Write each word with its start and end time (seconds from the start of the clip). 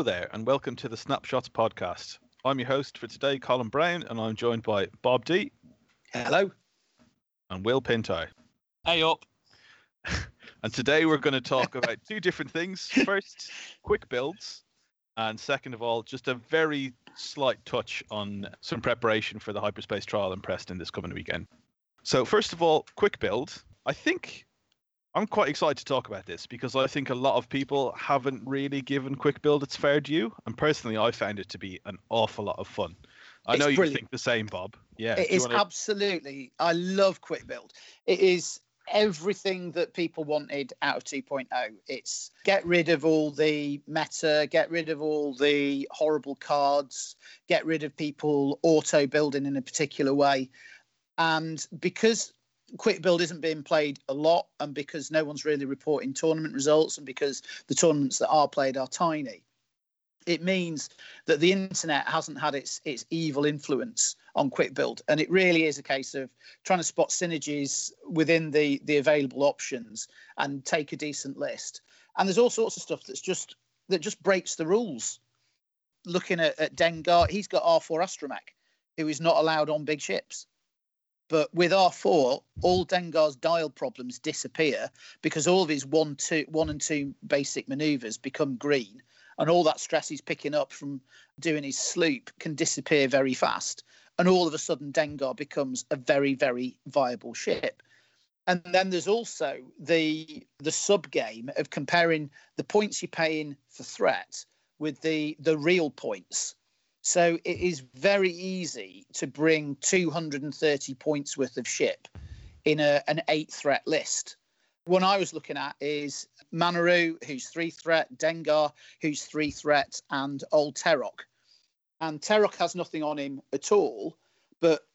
Hello 0.00 0.10
there, 0.10 0.30
and 0.32 0.46
welcome 0.46 0.76
to 0.76 0.88
the 0.88 0.96
Snapshots 0.96 1.50
podcast. 1.50 2.20
I'm 2.42 2.58
your 2.58 2.68
host 2.68 2.96
for 2.96 3.06
today, 3.06 3.38
Colin 3.38 3.68
Brown, 3.68 4.02
and 4.08 4.18
I'm 4.18 4.34
joined 4.34 4.62
by 4.62 4.86
Bob 5.02 5.26
D. 5.26 5.52
Hello. 6.14 6.50
And 7.50 7.62
Will 7.66 7.82
Pinto. 7.82 8.24
Hey 8.86 9.02
up. 9.02 9.26
and 10.62 10.72
today 10.72 11.04
we're 11.04 11.18
going 11.18 11.34
to 11.34 11.42
talk 11.42 11.74
about 11.74 11.98
two 12.08 12.18
different 12.18 12.50
things. 12.50 12.86
First, 13.04 13.50
quick 13.82 14.08
builds, 14.08 14.62
and 15.18 15.38
second 15.38 15.74
of 15.74 15.82
all, 15.82 16.02
just 16.02 16.28
a 16.28 16.34
very 16.34 16.94
slight 17.14 17.62
touch 17.66 18.02
on 18.10 18.48
some 18.62 18.80
preparation 18.80 19.38
for 19.38 19.52
the 19.52 19.60
hyperspace 19.60 20.06
trial 20.06 20.32
in 20.32 20.40
Preston 20.40 20.78
this 20.78 20.90
coming 20.90 21.12
weekend. 21.12 21.46
So, 22.04 22.24
first 22.24 22.54
of 22.54 22.62
all, 22.62 22.86
quick 22.96 23.18
build. 23.18 23.62
I 23.84 23.92
think 23.92 24.46
I'm 25.14 25.26
quite 25.26 25.48
excited 25.48 25.76
to 25.78 25.84
talk 25.84 26.08
about 26.08 26.26
this 26.26 26.46
because 26.46 26.76
I 26.76 26.86
think 26.86 27.10
a 27.10 27.14
lot 27.14 27.34
of 27.36 27.48
people 27.48 27.92
haven't 27.98 28.42
really 28.46 28.80
given 28.80 29.16
quick 29.16 29.42
build 29.42 29.62
its 29.64 29.74
fair 29.74 30.00
due, 30.00 30.32
and 30.46 30.56
personally, 30.56 30.96
I 30.96 31.10
found 31.10 31.40
it 31.40 31.48
to 31.50 31.58
be 31.58 31.80
an 31.84 31.98
awful 32.10 32.44
lot 32.44 32.58
of 32.58 32.68
fun. 32.68 32.94
I 33.46 33.54
It's 33.54 33.60
know 33.60 33.66
you 33.68 33.76
brilliant. 33.76 33.98
think 33.98 34.10
the 34.10 34.18
same, 34.18 34.46
Bob. 34.46 34.76
Yeah, 34.96 35.18
It 35.18 35.30
is 35.30 35.42
wanna- 35.42 35.56
absolutely. 35.56 36.52
I 36.60 36.72
love 36.74 37.20
quick 37.20 37.46
build. 37.46 37.72
It 38.06 38.20
is 38.20 38.60
everything 38.92 39.72
that 39.72 39.94
people 39.94 40.24
wanted 40.24 40.72
out 40.82 40.96
of 40.96 41.04
2.0. 41.04 41.48
It's 41.88 42.30
get 42.44 42.64
rid 42.64 42.88
of 42.88 43.04
all 43.04 43.30
the 43.32 43.80
meta, 43.88 44.46
get 44.50 44.70
rid 44.70 44.90
of 44.90 45.00
all 45.02 45.34
the 45.34 45.88
horrible 45.90 46.36
cards, 46.36 47.16
get 47.48 47.64
rid 47.66 47.82
of 47.82 47.96
people 47.96 48.60
auto 48.62 49.06
building 49.06 49.46
in 49.46 49.56
a 49.56 49.62
particular 49.62 50.14
way. 50.14 50.50
And 51.18 51.64
because 51.80 52.32
quick 52.76 53.02
build 53.02 53.20
isn't 53.20 53.40
being 53.40 53.62
played 53.62 53.98
a 54.08 54.14
lot, 54.14 54.46
and 54.60 54.74
because 54.74 55.10
no 55.10 55.24
one's 55.24 55.44
really 55.44 55.64
reporting 55.64 56.12
tournament 56.12 56.54
results, 56.54 56.96
and 56.98 57.06
because 57.06 57.42
the 57.66 57.74
tournaments 57.74 58.18
that 58.18 58.28
are 58.28 58.48
played 58.48 58.76
are 58.76 58.86
tiny, 58.86 59.42
it 60.26 60.42
means 60.42 60.90
that 61.26 61.40
the 61.40 61.52
internet 61.52 62.06
hasn't 62.08 62.40
had 62.40 62.54
its 62.54 62.80
its 62.84 63.04
evil 63.10 63.44
influence 63.44 64.16
on 64.34 64.50
quick 64.50 64.74
build. 64.74 65.02
And 65.08 65.20
it 65.20 65.30
really 65.30 65.64
is 65.64 65.78
a 65.78 65.82
case 65.82 66.14
of 66.14 66.30
trying 66.64 66.78
to 66.78 66.84
spot 66.84 67.08
synergies 67.08 67.90
within 68.08 68.50
the 68.50 68.80
the 68.84 68.98
available 68.98 69.42
options 69.42 70.08
and 70.36 70.64
take 70.64 70.92
a 70.92 70.96
decent 70.96 71.38
list. 71.38 71.80
And 72.16 72.28
there's 72.28 72.38
all 72.38 72.50
sorts 72.50 72.76
of 72.76 72.82
stuff 72.82 73.04
that's 73.06 73.20
just 73.20 73.56
that 73.88 74.00
just 74.00 74.22
breaks 74.22 74.56
the 74.56 74.66
rules. 74.66 75.20
Looking 76.06 76.40
at, 76.40 76.58
at 76.58 76.76
dengar 76.76 77.28
he's 77.28 77.48
got 77.48 77.62
r4 77.62 78.02
astromech 78.02 78.54
who 78.96 79.08
is 79.08 79.20
not 79.20 79.36
allowed 79.36 79.68
on 79.68 79.84
big 79.84 80.00
ships 80.00 80.46
but 81.30 81.52
with 81.54 81.72
r4 81.72 82.42
all 82.60 82.84
dengar's 82.84 83.36
dial 83.36 83.70
problems 83.70 84.18
disappear 84.18 84.90
because 85.22 85.46
all 85.46 85.62
of 85.62 85.70
his 85.70 85.86
one 85.86 86.14
two 86.16 86.44
one 86.48 86.68
and 86.68 86.80
two 86.80 87.14
basic 87.26 87.66
maneuvers 87.68 88.18
become 88.18 88.56
green 88.56 89.02
and 89.40 89.48
all 89.48 89.64
that 89.64 89.80
stress 89.80 90.06
he's 90.06 90.20
picking 90.20 90.54
up 90.54 90.70
from 90.70 91.00
doing 91.40 91.64
his 91.64 91.78
sloop 91.78 92.30
can 92.38 92.54
disappear 92.54 93.08
very 93.08 93.32
fast. 93.32 93.82
And 94.18 94.28
all 94.28 94.46
of 94.46 94.52
a 94.52 94.58
sudden, 94.58 94.92
Dengar 94.92 95.34
becomes 95.34 95.86
a 95.90 95.96
very, 95.96 96.34
very 96.34 96.76
viable 96.86 97.32
ship. 97.32 97.82
And 98.46 98.62
then 98.64 98.90
there's 98.90 99.08
also 99.08 99.58
the 99.78 100.46
the 100.58 100.72
sub 100.72 101.10
game 101.10 101.50
of 101.56 101.70
comparing 101.70 102.30
the 102.56 102.64
points 102.64 103.00
you're 103.00 103.08
paying 103.08 103.56
for 103.70 103.82
threat 103.82 104.44
with 104.78 105.00
the 105.00 105.36
the 105.40 105.56
real 105.56 105.90
points. 105.90 106.54
So 107.02 107.38
it 107.44 107.58
is 107.58 107.80
very 107.94 108.30
easy 108.30 109.06
to 109.14 109.26
bring 109.26 109.76
230 109.80 110.94
points 110.94 111.36
worth 111.36 111.56
of 111.56 111.66
ship 111.66 112.08
in 112.64 112.80
a, 112.80 113.02
an 113.08 113.22
eight 113.28 113.50
threat 113.50 113.82
list. 113.86 114.36
One 114.84 115.02
I 115.02 115.18
was 115.18 115.32
looking 115.32 115.56
at 115.56 115.76
is 115.80 116.26
Manaroo, 116.52 117.22
who's 117.24 117.48
three 117.48 117.70
threat, 117.70 118.08
Dengar, 118.16 118.72
who's 119.00 119.24
three 119.24 119.50
threat, 119.50 120.00
and 120.10 120.42
Old 120.52 120.76
Teroch. 120.76 121.20
And 122.00 122.20
Teroch 122.20 122.56
has 122.56 122.74
nothing 122.74 123.02
on 123.02 123.18
him 123.18 123.40
at 123.52 123.72
all, 123.72 124.16
but 124.60 124.86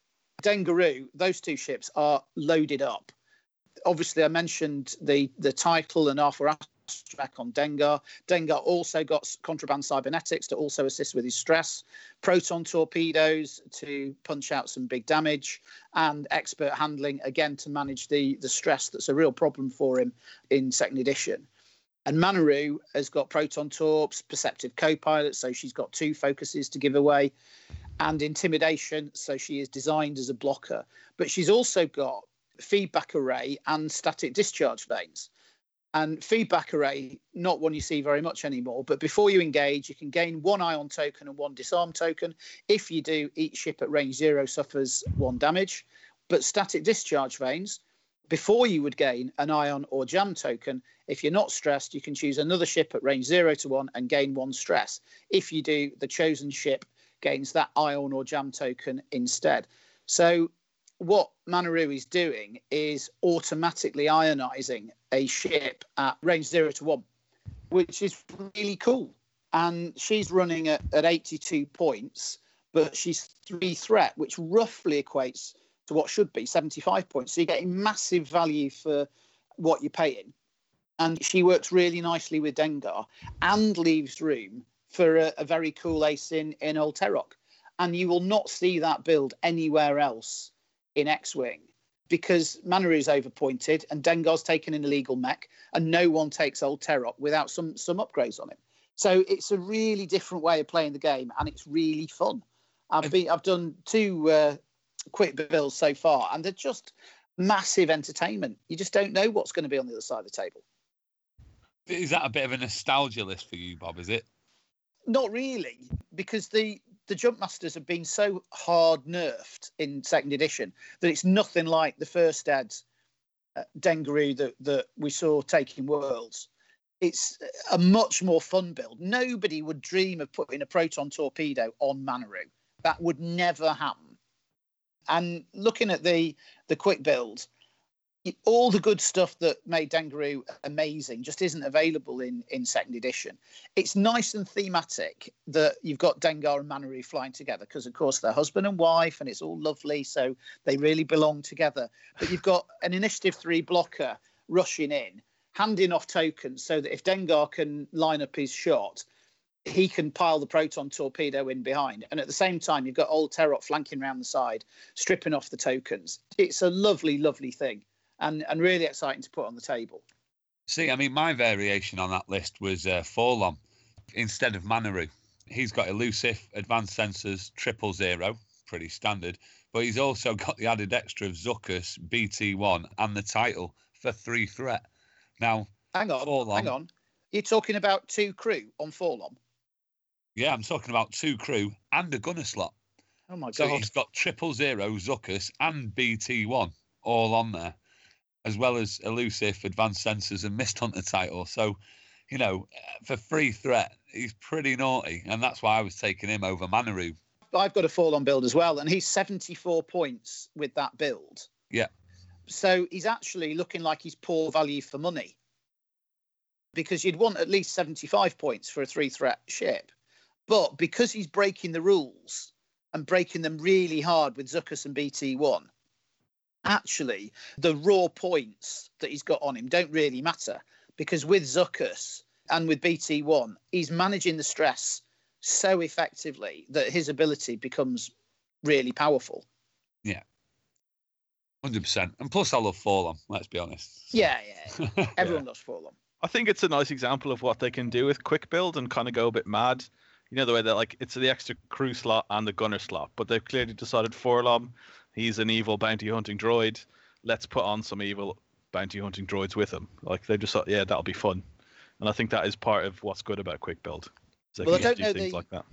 Dengaroo, 0.42 1.08
those 1.14 1.40
two 1.40 1.56
ships 1.56 1.90
are 1.96 2.22
loaded 2.36 2.82
up. 2.82 3.10
Obviously, 3.84 4.24
I 4.24 4.28
mentioned 4.28 4.94
the 5.00 5.30
the 5.38 5.52
title 5.52 6.08
and 6.08 6.18
R4 6.18 6.56
astromech 6.88 7.38
on 7.38 7.52
Dengar. 7.52 8.00
Dengar 8.26 8.62
also 8.64 9.04
got 9.04 9.36
contraband 9.42 9.84
cybernetics 9.84 10.46
to 10.48 10.56
also 10.56 10.86
assist 10.86 11.14
with 11.14 11.24
his 11.24 11.34
stress, 11.34 11.84
proton 12.22 12.64
torpedoes 12.64 13.60
to 13.72 14.14
punch 14.24 14.52
out 14.52 14.70
some 14.70 14.86
big 14.86 15.06
damage, 15.06 15.62
and 15.94 16.26
expert 16.30 16.72
handling 16.72 17.20
again 17.24 17.56
to 17.56 17.70
manage 17.70 18.08
the 18.08 18.36
the 18.36 18.48
stress 18.48 18.88
that's 18.88 19.08
a 19.08 19.14
real 19.14 19.32
problem 19.32 19.70
for 19.70 19.98
him 19.98 20.12
in 20.50 20.72
second 20.72 20.98
edition. 20.98 21.46
And 22.04 22.16
Manaroo 22.16 22.78
has 22.94 23.08
got 23.08 23.30
proton 23.30 23.68
torps, 23.68 24.22
perceptive 24.22 24.76
co-pilot, 24.76 25.34
so 25.34 25.52
she's 25.52 25.72
got 25.72 25.90
two 25.90 26.14
focuses 26.14 26.68
to 26.68 26.78
give 26.78 26.94
away, 26.94 27.32
and 27.98 28.22
intimidation, 28.22 29.10
so 29.12 29.36
she 29.36 29.58
is 29.58 29.68
designed 29.68 30.18
as 30.18 30.30
a 30.30 30.34
blocker. 30.34 30.84
But 31.16 31.30
she's 31.30 31.50
also 31.50 31.86
got 31.86 32.24
feedback 32.60 33.14
array 33.14 33.58
and 33.66 33.90
static 33.90 34.34
discharge 34.34 34.86
vanes. 34.86 35.30
And 35.96 36.22
feedback 36.22 36.74
array, 36.74 37.18
not 37.32 37.60
one 37.60 37.72
you 37.72 37.80
see 37.80 38.02
very 38.02 38.20
much 38.20 38.44
anymore, 38.44 38.84
but 38.84 39.00
before 39.00 39.30
you 39.30 39.40
engage, 39.40 39.88
you 39.88 39.94
can 39.94 40.10
gain 40.10 40.42
one 40.42 40.60
ion 40.60 40.90
token 40.90 41.26
and 41.26 41.38
one 41.38 41.54
disarm 41.54 41.90
token. 41.90 42.34
If 42.68 42.90
you 42.90 43.00
do, 43.00 43.30
each 43.34 43.56
ship 43.56 43.80
at 43.80 43.90
range 43.90 44.14
zero 44.16 44.44
suffers 44.44 45.02
one 45.16 45.38
damage. 45.38 45.86
But 46.28 46.44
static 46.44 46.84
discharge 46.84 47.38
vanes, 47.38 47.80
before 48.28 48.66
you 48.66 48.82
would 48.82 48.98
gain 48.98 49.32
an 49.38 49.50
ion 49.50 49.86
or 49.88 50.04
jam 50.04 50.34
token, 50.34 50.82
if 51.08 51.24
you're 51.24 51.32
not 51.32 51.50
stressed, 51.50 51.94
you 51.94 52.02
can 52.02 52.14
choose 52.14 52.36
another 52.36 52.66
ship 52.66 52.94
at 52.94 53.02
range 53.02 53.24
zero 53.24 53.54
to 53.54 53.68
one 53.70 53.88
and 53.94 54.06
gain 54.06 54.34
one 54.34 54.52
stress. 54.52 55.00
If 55.30 55.50
you 55.50 55.62
do, 55.62 55.92
the 55.98 56.06
chosen 56.06 56.50
ship 56.50 56.84
gains 57.22 57.52
that 57.52 57.70
ion 57.74 58.12
or 58.12 58.22
jam 58.22 58.50
token 58.50 59.00
instead. 59.12 59.66
So, 60.04 60.50
what 60.98 61.30
Manaroo 61.46 61.94
is 61.94 62.04
doing 62.04 62.58
is 62.70 63.10
automatically 63.22 64.06
ionizing 64.06 64.88
a 65.12 65.26
ship 65.26 65.84
at 65.98 66.16
range 66.22 66.46
zero 66.46 66.70
to 66.72 66.84
one, 66.84 67.04
which 67.68 68.02
is 68.02 68.24
really 68.54 68.76
cool. 68.76 69.14
And 69.52 69.92
she's 69.98 70.30
running 70.30 70.68
at, 70.68 70.82
at 70.92 71.04
82 71.04 71.66
points, 71.66 72.38
but 72.72 72.96
she's 72.96 73.24
three 73.46 73.74
threat, 73.74 74.12
which 74.16 74.38
roughly 74.38 75.02
equates 75.02 75.54
to 75.86 75.94
what 75.94 76.10
should 76.10 76.32
be 76.32 76.46
75 76.46 77.08
points. 77.08 77.32
So 77.32 77.42
you're 77.42 77.46
getting 77.46 77.82
massive 77.82 78.26
value 78.26 78.70
for 78.70 79.06
what 79.56 79.82
you're 79.82 79.90
paying. 79.90 80.32
And 80.98 81.22
she 81.22 81.42
works 81.42 81.72
really 81.72 82.00
nicely 82.00 82.40
with 82.40 82.54
Dengar 82.54 83.04
and 83.42 83.76
leaves 83.76 84.20
room 84.20 84.64
for 84.88 85.16
a, 85.16 85.32
a 85.36 85.44
very 85.44 85.72
cool 85.72 86.06
ace 86.06 86.32
in, 86.32 86.52
in 86.60 86.78
Old 86.78 86.96
Teroch. 86.96 87.32
And 87.78 87.94
you 87.94 88.08
will 88.08 88.20
not 88.20 88.48
see 88.48 88.78
that 88.78 89.04
build 89.04 89.34
anywhere 89.42 89.98
else 89.98 90.52
in 90.96 91.06
X 91.06 91.36
Wing 91.36 91.60
because 92.08 92.58
Manaroo's 92.66 93.08
overpointed 93.08 93.84
and 93.90 94.02
Dengar's 94.02 94.42
taken 94.42 94.74
an 94.74 94.84
illegal 94.84 95.16
mech 95.16 95.48
and 95.72 95.90
no 95.90 96.10
one 96.10 96.30
takes 96.30 96.62
Old 96.62 96.80
Teroch 96.80 97.18
without 97.18 97.50
some 97.50 97.76
some 97.76 97.98
upgrades 97.98 98.40
on 98.40 98.50
him. 98.50 98.58
So 98.96 99.24
it's 99.28 99.52
a 99.52 99.58
really 99.58 100.06
different 100.06 100.42
way 100.42 100.60
of 100.60 100.66
playing 100.66 100.94
the 100.94 100.98
game 100.98 101.30
and 101.38 101.48
it's 101.48 101.66
really 101.66 102.06
fun. 102.06 102.42
I've 102.90 103.10
been 103.10 103.28
I've 103.28 103.42
done 103.42 103.74
two 103.84 104.30
uh, 104.30 104.56
quick 105.12 105.36
builds 105.48 105.76
so 105.76 105.94
far 105.94 106.30
and 106.32 106.44
they're 106.44 106.52
just 106.52 106.92
massive 107.36 107.90
entertainment. 107.90 108.56
You 108.68 108.76
just 108.76 108.92
don't 108.92 109.12
know 109.12 109.30
what's 109.30 109.52
going 109.52 109.64
to 109.64 109.68
be 109.68 109.78
on 109.78 109.86
the 109.86 109.92
other 109.92 110.00
side 110.00 110.20
of 110.20 110.24
the 110.24 110.30
table. 110.30 110.62
Is 111.86 112.10
that 112.10 112.24
a 112.24 112.30
bit 112.30 112.44
of 112.44 112.52
a 112.52 112.56
nostalgia 112.56 113.24
list 113.24 113.48
for 113.48 113.56
you, 113.56 113.76
Bob? 113.76 113.98
Is 113.98 114.08
it? 114.08 114.24
Not 115.06 115.30
really, 115.30 115.78
because 116.14 116.48
the 116.48 116.80
the 117.06 117.14
jump 117.14 117.38
masters 117.40 117.74
have 117.74 117.86
been 117.86 118.04
so 118.04 118.42
hard 118.52 119.04
nerfed 119.04 119.70
in 119.78 120.02
second 120.02 120.32
edition 120.32 120.72
that 121.00 121.08
it's 121.08 121.24
nothing 121.24 121.66
like 121.66 121.96
the 121.96 122.06
first 122.06 122.48
ads 122.48 122.84
uh, 123.56 123.62
that 123.80 124.54
that 124.60 124.86
we 124.98 125.10
saw 125.10 125.40
taking 125.42 125.86
worlds. 125.86 126.48
It's 127.00 127.38
a 127.70 127.78
much 127.78 128.22
more 128.22 128.40
fun 128.40 128.72
build. 128.72 129.00
Nobody 129.00 129.62
would 129.62 129.82
dream 129.82 130.20
of 130.20 130.32
putting 130.32 130.62
a 130.62 130.66
proton 130.66 131.10
torpedo 131.10 131.70
on 131.78 132.04
Manaroo. 132.04 132.48
That 132.84 133.00
would 133.02 133.20
never 133.20 133.72
happen. 133.72 134.16
And 135.08 135.44
looking 135.54 135.90
at 135.90 136.02
the 136.02 136.34
the 136.68 136.76
quick 136.76 137.02
build, 137.02 137.46
all 138.44 138.70
the 138.70 138.80
good 138.80 139.00
stuff 139.00 139.38
that 139.38 139.58
made 139.66 139.90
Dengaroo 139.90 140.42
amazing 140.64 141.22
just 141.22 141.42
isn't 141.42 141.62
available 141.62 142.20
in 142.20 142.42
in 142.48 142.64
second 142.64 142.94
edition. 142.94 143.36
It's 143.76 143.94
nice 143.94 144.34
and 144.34 144.48
thematic 144.48 145.32
that 145.48 145.76
you've 145.82 145.98
got 145.98 146.20
Dengar 146.20 146.60
and 146.60 146.70
Manaroo 146.70 147.04
flying 147.04 147.32
together 147.32 147.64
because, 147.64 147.86
of 147.86 147.92
course, 147.92 148.20
they're 148.20 148.32
husband 148.32 148.66
and 148.66 148.78
wife, 148.78 149.20
and 149.20 149.28
it's 149.28 149.42
all 149.42 149.58
lovely. 149.60 150.02
So 150.02 150.36
they 150.64 150.76
really 150.76 151.04
belong 151.04 151.42
together. 151.42 151.88
But 152.18 152.30
you've 152.30 152.42
got 152.42 152.66
an 152.82 152.94
initiative 152.94 153.34
three 153.34 153.60
blocker 153.60 154.16
rushing 154.48 154.92
in, 154.92 155.20
handing 155.52 155.92
off 155.92 156.06
tokens 156.06 156.64
so 156.64 156.80
that 156.80 156.92
if 156.92 157.04
Dengar 157.04 157.50
can 157.50 157.86
line 157.92 158.22
up 158.22 158.34
his 158.34 158.50
shot, 158.50 159.04
he 159.64 159.88
can 159.88 160.12
pile 160.12 160.38
the 160.38 160.46
proton 160.46 160.90
torpedo 160.90 161.48
in 161.48 161.62
behind. 161.62 162.06
And 162.10 162.20
at 162.20 162.28
the 162.28 162.32
same 162.32 162.60
time, 162.60 162.86
you've 162.86 162.94
got 162.94 163.08
old 163.10 163.32
Teroch 163.32 163.64
flanking 163.64 164.00
around 164.00 164.20
the 164.20 164.24
side, 164.24 164.64
stripping 164.94 165.34
off 165.34 165.50
the 165.50 165.56
tokens. 165.56 166.20
It's 166.38 166.62
a 166.62 166.70
lovely, 166.70 167.18
lovely 167.18 167.50
thing 167.50 167.82
and, 168.18 168.44
and 168.48 168.60
really 168.60 168.84
exciting 168.84 169.22
to 169.22 169.30
put 169.30 169.46
on 169.46 169.54
the 169.54 169.60
table. 169.60 170.02
See, 170.66 170.90
I 170.90 170.96
mean, 170.96 171.12
my 171.12 171.32
variation 171.32 171.98
on 171.98 172.10
that 172.10 172.28
list 172.28 172.60
was 172.60 172.86
uh, 172.86 173.02
4-LOM. 173.02 173.58
instead 174.14 174.56
of 174.56 174.64
Manaroo. 174.64 175.08
He's 175.46 175.70
got 175.72 175.88
elusive, 175.88 176.40
advanced 176.54 176.96
sensors, 176.98 177.54
triple 177.54 177.92
zero, 177.92 178.36
pretty 178.66 178.88
standard. 178.88 179.38
But 179.72 179.84
he's 179.84 179.98
also 179.98 180.34
got 180.46 180.56
the 180.56 180.66
added 180.66 180.92
extra 180.92 181.28
of 181.28 181.34
Zuckuss, 181.34 181.98
BT1, 181.98 182.86
and 182.98 183.16
the 183.16 183.22
title 183.22 183.74
for 184.00 184.10
three 184.12 184.46
threat. 184.46 184.82
Now, 185.40 185.68
Hang 185.94 186.10
on, 186.10 186.26
4-LOM. 186.26 186.56
hang 186.56 186.68
on. 186.68 186.90
You're 187.32 187.42
talking 187.42 187.76
about 187.76 188.08
two 188.08 188.32
crew 188.34 188.72
on 188.78 188.90
4-LOM. 188.90 189.36
yeah, 190.34 190.52
I'm 190.52 190.62
talking 190.62 190.90
about 190.90 191.12
two 191.12 191.36
crew 191.36 191.70
and 191.92 192.12
a 192.14 192.18
gunner 192.18 192.44
slot. 192.44 192.74
Oh 193.28 193.36
my 193.36 193.50
So 193.50 193.64
god! 193.64 193.70
So 193.70 193.76
he's 193.76 193.90
got 193.90 194.12
triple 194.12 194.52
zero, 194.52 194.90
Zuckuss, 194.96 195.50
and 195.60 195.90
BT1 195.94 196.72
all 197.02 197.34
on 197.34 197.52
there, 197.52 197.74
as 198.46 198.56
well 198.56 198.76
as 198.76 199.00
elusive, 199.02 199.58
advanced 199.64 200.06
sensors, 200.06 200.44
and 200.44 200.56
mist 200.56 200.78
hunter 200.78 201.02
title. 201.02 201.44
So, 201.44 201.76
you 202.30 202.38
know, 202.38 202.68
for 203.04 203.16
free 203.16 203.50
threat, 203.50 203.92
he's 204.06 204.32
pretty 204.34 204.76
naughty, 204.76 205.24
and 205.26 205.42
that's 205.42 205.62
why 205.62 205.78
I 205.78 205.82
was 205.82 205.96
taking 205.96 206.30
him 206.30 206.44
over 206.44 206.68
Manaroo. 206.68 207.16
I've 207.52 207.74
got 207.74 207.84
a 207.84 207.88
4-LOM 207.88 208.24
build 208.24 208.44
as 208.44 208.54
well, 208.54 208.78
and 208.78 208.88
he's 208.88 209.06
74 209.06 209.82
points 209.82 210.48
with 210.54 210.74
that 210.74 210.96
build. 210.96 211.48
Yeah. 211.70 211.88
So 212.46 212.86
he's 212.90 213.06
actually 213.06 213.54
looking 213.54 213.82
like 213.82 214.00
he's 214.00 214.14
poor 214.14 214.52
value 214.52 214.80
for 214.80 214.98
money. 214.98 215.36
Because 216.72 217.04
you'd 217.04 217.16
want 217.16 217.38
at 217.38 217.48
least 217.48 217.72
75 217.72 218.38
points 218.38 218.68
for 218.68 218.82
a 218.82 218.86
three 218.86 219.08
threat 219.08 219.40
ship. 219.48 219.90
But 220.46 220.78
because 220.78 221.10
he's 221.10 221.26
breaking 221.26 221.72
the 221.72 221.80
rules 221.80 222.52
and 222.94 223.04
breaking 223.06 223.42
them 223.42 223.58
really 223.58 224.00
hard 224.00 224.36
with 224.36 224.46
Zuckuss 224.46 224.84
and 224.86 224.94
BT1, 224.94 225.62
actually 226.66 227.32
the 227.58 227.76
raw 227.76 228.08
points 228.08 228.90
that 229.00 229.10
he's 229.10 229.22
got 229.22 229.40
on 229.42 229.56
him 229.56 229.68
don't 229.68 229.90
really 229.90 230.22
matter. 230.22 230.60
Because 230.96 231.26
with 231.26 231.42
Zuckuss 231.42 232.22
and 232.50 232.68
with 232.68 232.80
BT1, 232.80 233.54
he's 233.72 233.90
managing 233.90 234.36
the 234.36 234.42
stress 234.42 235.02
so 235.40 235.80
effectively 235.80 236.66
that 236.70 236.88
his 236.88 237.08
ability 237.08 237.56
becomes 237.56 238.10
really 238.64 238.92
powerful. 238.92 239.44
Yeah. 240.02 240.22
Hundred 241.62 241.82
percent, 241.82 242.14
and 242.20 242.30
plus 242.30 242.54
I 242.54 242.58
love 242.58 242.76
4-LOM. 242.76 243.18
Let's 243.28 243.48
be 243.48 243.58
honest. 243.58 244.14
Yeah, 244.14 244.38
yeah. 244.46 244.88
Yeah. 244.96 245.06
Everyone 245.18 245.44
loves 245.44 245.62
4-LOM. 245.66 245.94
I 246.22 246.28
think 246.28 246.48
it's 246.48 246.62
a 246.62 246.68
nice 246.68 246.90
example 246.90 247.32
of 247.32 247.42
what 247.42 247.58
they 247.58 247.70
can 247.70 247.90
do 247.90 248.06
with 248.06 248.24
quick 248.24 248.48
build 248.50 248.76
and 248.76 248.88
kind 248.88 249.08
of 249.08 249.14
go 249.14 249.26
a 249.26 249.32
bit 249.32 249.46
mad. 249.46 249.84
You 250.30 250.36
know 250.36 250.44
the 250.44 250.52
way 250.52 250.62
that 250.62 250.74
like 250.74 250.96
it's 250.98 251.14
the 251.14 251.30
extra 251.30 251.54
crew 251.68 251.94
slot 251.94 252.26
and 252.30 252.46
the 252.46 252.52
gunner 252.52 252.78
slot, 252.78 253.10
but 253.16 253.28
they've 253.28 253.44
clearly 253.44 253.74
decided 253.74 254.12
4-LOM, 254.12 254.72
he's 255.16 255.40
an 255.40 255.50
evil 255.50 255.76
bounty 255.76 256.08
hunting 256.08 256.38
droid. 256.38 256.84
Let's 257.24 257.46
put 257.46 257.64
on 257.64 257.82
some 257.82 258.00
evil 258.00 258.38
bounty 258.70 259.00
hunting 259.00 259.26
droids 259.26 259.56
with 259.56 259.72
him. 259.72 259.88
Like 260.02 260.26
they 260.26 260.36
just 260.36 260.52
thought, 260.52 260.68
yeah, 260.68 260.84
that'll 260.84 261.02
be 261.02 261.12
fun, 261.12 261.42
and 261.98 262.08
I 262.08 262.12
think 262.12 262.30
that 262.30 262.46
is 262.46 262.54
part 262.54 262.84
of 262.84 263.02
what's 263.02 263.22
good 263.22 263.40
about 263.40 263.58
quick 263.58 263.82
build. 263.82 264.08
Well, 264.58 264.76
I 264.76 264.78
don't 264.78 264.96
do 264.96 265.02
know 265.02 265.12
things 265.12 265.30
the- 265.30 265.36
like 265.36 265.50
that. 265.50 265.64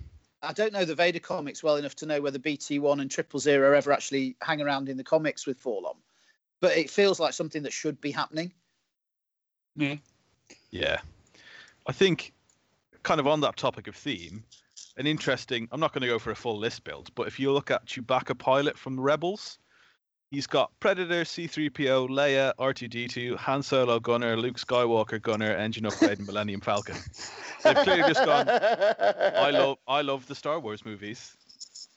I 0.42 0.52
don't 0.52 0.74
know 0.74 0.84
the 0.84 0.94
Vader 0.96 1.20
comics 1.20 1.64
well 1.64 1.78
enough 1.78 1.96
to 1.96 2.06
know 2.06 2.20
whether 2.20 2.38
BT1 2.38 3.00
and 3.00 3.10
Triple 3.10 3.40
Zero 3.40 3.78
ever 3.78 3.94
actually 3.94 4.36
hang 4.42 4.62
around 4.62 4.90
in 4.90 4.98
the 4.98 5.04
comics 5.04 5.48
with 5.48 5.58
4-LOM, 5.64 5.96
but 6.60 6.76
it 6.76 6.90
feels 6.90 7.18
like 7.18 7.32
something 7.32 7.64
that 7.64 7.72
should 7.72 8.02
be 8.02 8.12
happening. 8.12 8.52
yeah. 9.78 9.96
Yeah. 10.70 10.98
I 11.88 11.94
think, 11.94 12.34
kind 13.04 13.22
of 13.22 13.28
on 13.28 13.40
that 13.40 13.56
topic 13.56 13.88
of 13.88 13.96
theme, 13.96 14.44
an 14.98 15.08
interesting. 15.08 15.68
I'm 15.72 15.80
not 15.80 15.94
going 15.94 16.02
to 16.02 16.08
go 16.08 16.20
for 16.20 16.32
a 16.32 16.36
full 16.36 16.58
list 16.58 16.84
build, 16.84 17.12
but 17.16 17.28
if 17.28 17.40
you 17.40 17.52
look 17.52 17.72
at 17.72 17.86
Chewbacca 17.86 18.38
pilot 18.38 18.78
from 18.78 19.00
Rebels, 19.00 19.58
he's 20.30 20.48
got 20.48 20.72
Predator, 20.80 21.24
C3PO, 21.24 22.10
Leia, 22.10 22.54
R2D2, 22.60 23.36
Han 23.38 23.64
Solo 23.64 24.00
gunner, 24.00 24.38
Luke 24.38 24.58
Skywalker 24.58 25.22
gunner, 25.22 25.52
engine 25.56 25.86
upgrade, 25.86 26.20
and 26.20 26.28
Millennium 26.28 26.62
Falcon. 26.62 26.96
They've 27.64 27.76
clearly 27.78 28.04
just 28.04 28.24
gone. 28.26 28.48
I 28.50 29.50
love, 29.52 29.78
I 29.88 30.02
love 30.02 30.28
the 30.28 30.36
Star 30.36 30.60
Wars 30.60 30.86
movies. 30.86 31.36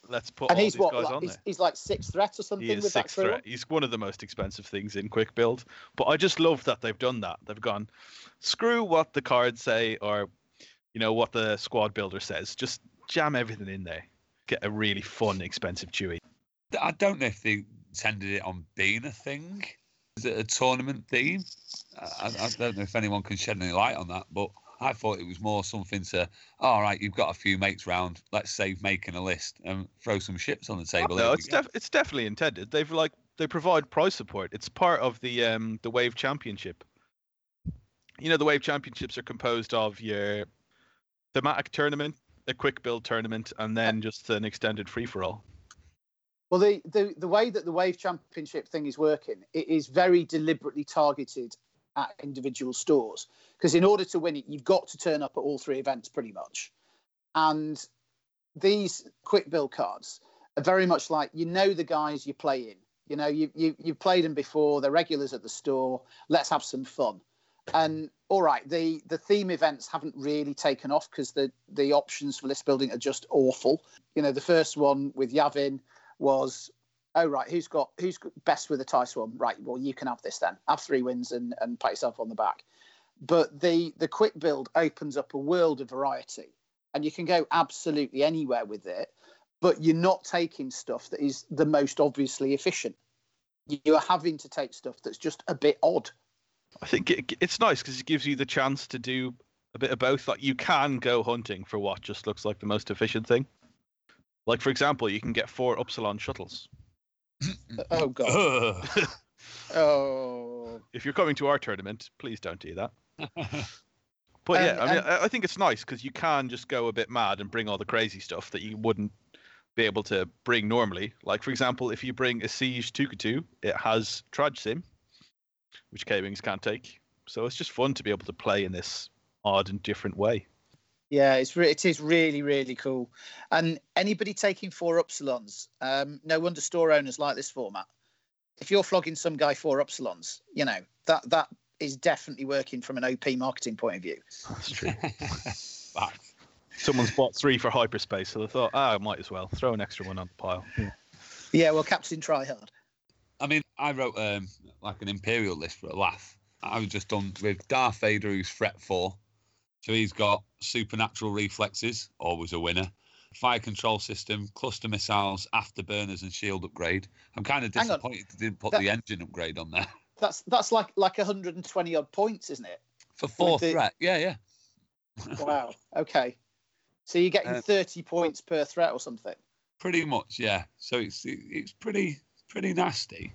Let's 0.09 0.31
put 0.31 0.51
and 0.53 0.59
all 0.59 0.63
he's 0.65 0.75
these 0.75 0.81
what? 0.81 0.93
guys 0.93 1.05
Like, 1.07 1.15
on 1.15 1.23
he's, 1.23 1.31
there. 1.33 1.41
he's 1.45 1.59
like 1.59 1.77
six 1.77 2.11
threats 2.11 2.39
or 2.39 2.45
something 2.45 2.65
He 2.69 2.73
is 2.75 2.85
with 2.85 2.93
that 2.93 3.01
six 3.11 3.15
crew. 3.15 3.25
threat. 3.25 3.43
He's 3.45 3.69
one 3.69 3.83
of 3.83 3.91
the 3.91 3.99
most 3.99 4.23
expensive 4.23 4.65
things 4.65 4.95
in 4.95 5.09
quick 5.09 5.35
build. 5.35 5.65
But 5.97 6.05
I 6.05 6.17
just 6.17 6.39
love 6.39 6.63
that 6.65 6.81
they've 6.81 6.97
done 6.97 7.21
that. 7.23 7.39
They've 7.45 7.61
gone, 7.61 7.89
screw 8.39 8.85
what 8.85 9.13
the 9.15 9.23
cards 9.23 9.63
say 9.63 9.97
or, 10.01 10.29
you 10.97 11.01
know, 11.01 11.13
what 11.13 11.31
the 11.31 11.59
squad 11.59 11.93
builder 11.93 12.21
says. 12.21 12.55
Just 12.57 12.81
jam 13.07 13.37
everything 13.37 13.69
in 13.69 13.85
there. 13.85 14.03
Get 14.47 14.61
a 14.63 14.71
really 14.71 15.03
fun, 15.03 15.43
expensive 15.43 15.91
Chewie. 15.93 16.21
I 16.81 16.93
don't 16.93 17.21
know 17.21 17.27
if 17.27 17.43
they 17.43 17.65
intended 17.91 18.31
it 18.31 18.43
on 18.43 18.65
being 18.77 19.05
a 19.05 19.11
thing. 19.11 19.63
Is 20.17 20.25
it 20.25 20.39
a 20.39 20.43
tournament 20.43 21.05
theme? 21.07 21.45
I, 22.01 22.29
I 22.41 22.49
don't 22.57 22.79
know 22.79 22.83
if 22.85 22.97
anyone 22.97 23.23
can 23.23 23.37
shed 23.37 23.61
any 23.61 23.73
light 23.73 23.97
on 23.97 24.09
that, 24.09 24.25
but 24.33 24.49
I 24.81 24.95
thought 24.95 25.19
it 25.19 25.27
was 25.27 25.39
more 25.39 25.65
something 25.65 26.01
to, 26.05 26.31
all 26.61 26.81
right, 26.81 26.99
you've 26.99 27.13
got 27.13 27.29
a 27.29 27.39
few 27.39 27.59
mates 27.59 27.87
round, 27.87 28.23
let's 28.33 28.51
save 28.51 28.83
making 28.83 29.17
a 29.17 29.23
list 29.23 29.61
and 29.67 29.89
throw 30.03 30.19
some 30.19 30.39
ships 30.39 30.71
on 30.71 30.79
the 30.79 30.87
table. 30.87 31.17
no, 31.17 31.33
it's 31.35 31.47
def- 31.47 31.69
it's 31.75 31.91
definitely 31.91 32.25
intended. 32.25 32.71
They've 32.71 32.91
like 32.91 33.13
they 33.37 33.47
provide 33.47 33.91
prize 33.91 34.15
support. 34.15 34.55
It's 34.55 34.71
part 34.71 35.01
of 35.01 35.21
the 35.21 35.45
um 35.45 35.79
the 35.83 35.91
Wave 35.91 36.15
Championship. 36.15 36.85
You 38.19 38.31
know, 38.31 38.39
the 38.39 38.47
Wave 38.47 38.63
Championships 38.63 39.19
are 39.19 39.23
composed 39.23 39.75
of 39.75 40.01
your 40.01 40.47
thematic 41.37 41.71
tournament, 41.71 42.15
a 42.49 42.55
quick 42.55 42.83
build 42.83 43.05
tournament, 43.05 43.53
and 43.59 43.77
then 43.77 44.01
just 44.01 44.31
an 44.31 44.43
extended 44.43 44.89
free 44.89 45.05
for 45.05 45.23
all. 45.23 45.45
Well, 46.49 46.61
the, 46.61 46.81
the 46.87 47.13
the 47.19 47.29
way 47.29 47.51
that 47.51 47.67
the 47.67 47.73
Wave 47.73 47.99
Championship 47.99 48.69
thing 48.69 48.87
is 48.87 48.97
working, 48.97 49.45
it 49.53 49.69
is 49.69 49.87
very 49.87 50.25
deliberately 50.25 50.85
targeted 50.85 51.55
at 51.95 52.15
individual 52.23 52.73
stores 52.73 53.29
because 53.59 53.75
in 53.75 53.85
order 53.85 54.05
to 54.07 54.19
win 54.19 54.37
it, 54.37 54.45
you've 54.49 54.65
got 54.65 54.89
to 54.89 54.97
turn 54.97 55.23
up 55.23 55.33
at 55.37 55.41
all 55.41 55.59
three 55.59 55.79
events 55.79 56.09
pretty 56.09 56.33
much. 56.33 56.73
And 57.35 57.79
these 58.55 59.07
quick 59.23 59.51
build 59.51 59.73
cards 59.73 60.21
are 60.57 60.63
very 60.63 60.87
much 60.87 61.11
like 61.11 61.31
you 61.35 61.45
know 61.45 61.75
the 61.75 61.85
guys 61.85 62.27
you're 62.27 62.33
playing. 62.33 62.77
You 63.09 63.17
know 63.17 63.27
you 63.27 63.51
you 63.55 63.77
you've 63.79 63.99
played 63.99 64.25
them 64.25 64.33
before. 64.33 64.81
They're 64.81 64.91
regulars 64.91 65.35
at 65.35 65.43
the 65.43 65.51
store. 65.51 66.01
Let's 66.31 66.49
have 66.49 66.65
some 66.65 66.87
fun. 66.87 67.21
And 67.75 68.11
all 68.29 68.43
right, 68.43 68.69
the 68.69 69.03
the 69.07 69.19
theme 69.19 69.51
events 69.51 69.89
haven't 69.89 70.15
really 70.17 70.55
taken 70.55 70.91
off 70.91 71.11
because 71.11 71.33
the 71.33 71.51
the 71.69 71.93
options 71.93 72.39
for 72.39 72.49
list 72.49 72.65
building 72.65 72.93
are 72.93 72.99
just 72.99 73.27
awful. 73.31 73.83
You 74.15 74.23
know, 74.23 74.33
the 74.33 74.41
first 74.41 74.77
one 74.77 75.13
with 75.15 75.33
Yavin 75.33 75.81
was 76.19 76.71
oh 77.15 77.27
right 77.27 77.49
who's 77.49 77.69
got 77.69 77.91
who's 77.99 78.19
best 78.45 78.71
with 78.71 78.81
a 78.81 78.85
tie 78.85 79.05
swarm 79.05 79.33
right 79.37 79.57
well 79.63 79.79
you 79.79 79.95
can 79.95 80.09
have 80.09 80.23
this 80.23 80.39
then. 80.39 80.57
Have 80.69 80.81
three 80.81 81.03
wins 81.03 81.33
and 81.33 81.55
and 81.61 81.79
pat 81.79 81.93
yourself 81.93 82.21
on 82.21 82.29
the 82.29 82.35
back. 82.35 82.65
But 83.21 83.61
the 83.61 83.95
the 83.97 84.09
quick 84.09 84.39
build 84.39 84.69
opens 84.75 85.17
up 85.17 85.35
a 85.35 85.39
world 85.39 85.81
of 85.81 85.91
variety 85.91 86.53
and 86.95 87.05
you 87.05 87.11
can 87.11 87.25
go 87.25 87.47
absolutely 87.51 88.23
anywhere 88.23 88.65
with 88.65 88.87
it 88.87 89.11
but 89.61 89.83
you're 89.83 89.95
not 89.95 90.25
taking 90.25 90.71
stuff 90.71 91.11
that 91.11 91.21
is 91.21 91.45
the 91.51 91.67
most 91.67 92.01
obviously 92.01 92.55
efficient. 92.55 92.95
You're 93.67 94.01
having 94.01 94.39
to 94.39 94.49
take 94.49 94.75
stuff 94.75 94.97
that's 95.03 95.19
just 95.19 95.43
a 95.49 95.55
bit 95.55 95.79
odd 95.83 96.11
I 96.83 96.87
think 96.87 97.11
it, 97.11 97.33
it's 97.41 97.61
nice 97.61 97.83
because 97.83 97.99
it 98.01 98.07
gives 98.07 98.27
you 98.27 98.37
the 98.37 98.47
chance 98.47 98.87
to 98.89 98.99
do 98.99 99.35
a 99.75 99.79
bit 99.79 99.91
of 99.91 99.99
both. 99.99 100.29
Like 100.29 100.43
you 100.43 100.55
can 100.55 100.99
go 100.99 101.23
hunting 101.23 101.65
for 101.65 101.79
what 101.79 102.01
just 102.01 102.27
looks 102.27 102.45
like 102.45 102.59
the 102.59 102.67
most 102.67 102.91
efficient 102.91 103.27
thing. 103.27 103.47
Like 104.47 104.61
for 104.61 104.71
example, 104.71 105.09
you 105.09 105.21
can 105.21 105.33
get 105.33 105.49
four 105.49 105.79
Upsilon 105.79 106.19
shuttles. 106.19 106.69
oh 107.91 108.09
god 108.09 108.89
oh 109.75 110.81
If 110.95 111.05
you're 111.05 111.13
coming 111.15 111.35
to 111.37 111.49
our 111.49 111.59
tournament, 111.59 112.11
please 112.19 112.41
don't 112.41 112.59
do 112.61 112.75
that. 112.77 112.91
But 114.45 114.61
yeah, 114.63 114.71
And- 114.75 114.81
I 114.81 114.87
mean, 114.87 114.97
and- 114.99 115.07
I 115.09 115.25
I 115.25 115.29
think 115.29 115.45
it's 115.45 115.59
nice 115.59 115.81
because 115.81 116.05
you 116.05 116.13
can 116.13 116.49
just 116.49 116.69
go 116.69 116.87
a 116.87 116.93
bit 116.93 117.11
mad 117.11 117.41
and 117.41 117.51
bring 117.51 117.69
all 117.69 117.79
the 117.79 117.85
crazy 117.85 118.21
stuff 118.21 118.53
that 118.53 118.63
you 118.63 118.77
wouldn't 118.77 119.11
be 119.75 119.83
able 119.83 120.05
to 120.05 120.29
bring 120.45 120.69
normally. 120.69 121.13
Like 121.25 121.43
for 121.43 121.51
example, 121.51 121.91
if 121.91 122.05
you 122.05 122.13
bring 122.13 122.45
a 122.45 122.49
Siege 122.49 122.93
Tukatu, 122.93 123.43
it 123.63 123.77
has 123.77 124.23
Traj 124.31 124.57
Sim, 124.57 124.85
which 125.91 126.07
K-wings 126.07 126.41
can't 126.41 126.63
take. 126.63 127.01
So 127.27 127.45
it's 127.47 127.57
just 127.57 127.73
fun 127.73 127.95
to 127.95 128.03
be 128.03 128.11
able 128.11 128.27
to 128.27 128.33
play 128.33 128.65
in 128.65 128.73
this 128.73 129.11
odd 129.45 129.69
and 129.69 129.83
different 129.83 130.17
way. 130.17 130.47
Yeah, 131.11 131.37
it's 131.37 131.57
re- 131.57 131.71
it 131.71 131.85
is 131.85 132.01
really 132.01 132.43
really 132.43 132.75
cool. 132.75 133.11
And 133.51 133.79
anybody 133.95 134.35
taking 134.35 134.71
four 134.71 135.03
upsilons, 135.03 135.69
um, 135.81 136.21
no 136.25 136.41
wonder 136.41 136.61
store 136.61 136.93
owners 136.93 137.19
like 137.19 137.37
this 137.37 137.51
format. 137.51 137.87
If 138.59 138.71
you're 138.71 138.83
flogging 138.83 139.15
some 139.15 139.37
guy 139.37 139.55
four 139.55 139.79
upsilons, 139.79 140.41
you 140.53 140.65
know 140.65 140.79
that 141.07 141.29
that 141.31 141.49
is 141.79 141.97
definitely 141.97 142.47
working 142.47 142.81
from 142.81 142.97
an 142.97 143.05
OP 143.05 143.37
marketing 143.37 143.77
point 143.77 143.97
of 143.97 144.03
view. 144.03 144.17
That's 144.49 144.71
true. 144.71 144.93
Facts. 145.95 146.35
Someone's 146.79 147.11
bought 147.13 147.35
three 147.35 147.59
for 147.59 147.71
hyperspace, 147.71 148.29
so 148.29 148.41
they 148.41 148.47
thought, 148.47 148.71
ah, 148.75 148.95
I 148.95 148.99
might 148.99 149.19
as 149.19 149.31
well 149.31 149.49
throw 149.49 149.73
an 149.73 149.81
extra 149.81 150.07
one 150.07 150.19
on 150.19 150.29
the 150.29 150.43
pile. 150.43 150.65
Yeah, 150.77 150.91
Yeah, 151.53 151.71
well, 151.71 151.85
Captain 151.85 152.21
Tryhard. 152.21 152.69
I 153.41 153.47
mean, 153.47 153.63
I 153.79 153.93
wrote 153.93 154.17
um, 154.19 154.49
like 154.83 155.03
an 155.03 155.09
imperial 155.09 155.57
list 155.57 155.79
for 155.79 155.89
a 155.89 155.97
laugh. 155.97 156.37
I 156.63 156.79
was 156.79 156.89
just 156.89 157.09
done 157.09 157.33
with 157.43 157.67
Darth 157.69 157.99
Vader, 157.99 158.29
who's 158.29 158.49
threat 158.49 158.81
four. 158.81 159.15
So 159.83 159.93
he's 159.93 160.13
got 160.13 160.43
supernatural 160.61 161.33
reflexes, 161.33 162.09
always 162.19 162.53
a 162.53 162.59
winner. 162.59 162.91
Fire 163.35 163.59
control 163.59 163.99
system, 163.99 164.49
cluster 164.55 164.89
missiles, 164.89 165.47
afterburners, 165.55 166.23
and 166.23 166.33
shield 166.33 166.65
upgrade. 166.65 167.07
I'm 167.37 167.45
kind 167.45 167.65
of 167.65 167.71
disappointed 167.71 168.25
they 168.39 168.47
didn't 168.47 168.59
put 168.59 168.73
That- 168.73 168.81
the 168.81 168.91
engine 168.91 169.23
upgrade 169.23 169.59
on 169.59 169.71
there 169.71 169.87
That's 170.19 170.43
that's 170.47 170.73
like 170.73 170.93
like 170.97 171.19
120 171.19 171.95
odd 171.95 172.11
points, 172.11 172.49
isn't 172.49 172.65
it? 172.65 172.81
for 173.17 173.29
four 173.29 173.59
the- 173.59 173.73
threat. 173.73 173.95
Yeah, 174.01 174.17
yeah. 174.17 174.35
Wow. 175.41 175.75
Okay. 175.95 176.37
So 177.05 177.19
you're 177.19 177.31
getting 177.31 177.53
Uh, 177.53 177.61
30 177.61 178.03
points 178.03 178.41
per 178.41 178.65
threat 178.65 178.93
or 178.93 179.01
something. 179.01 179.35
Pretty 179.79 180.05
much, 180.05 180.39
yeah. 180.39 180.65
So 180.79 180.99
it's 180.99 181.23
it's 181.27 181.73
pretty 181.73 182.19
pretty 182.49 182.75
nasty. 182.75 183.33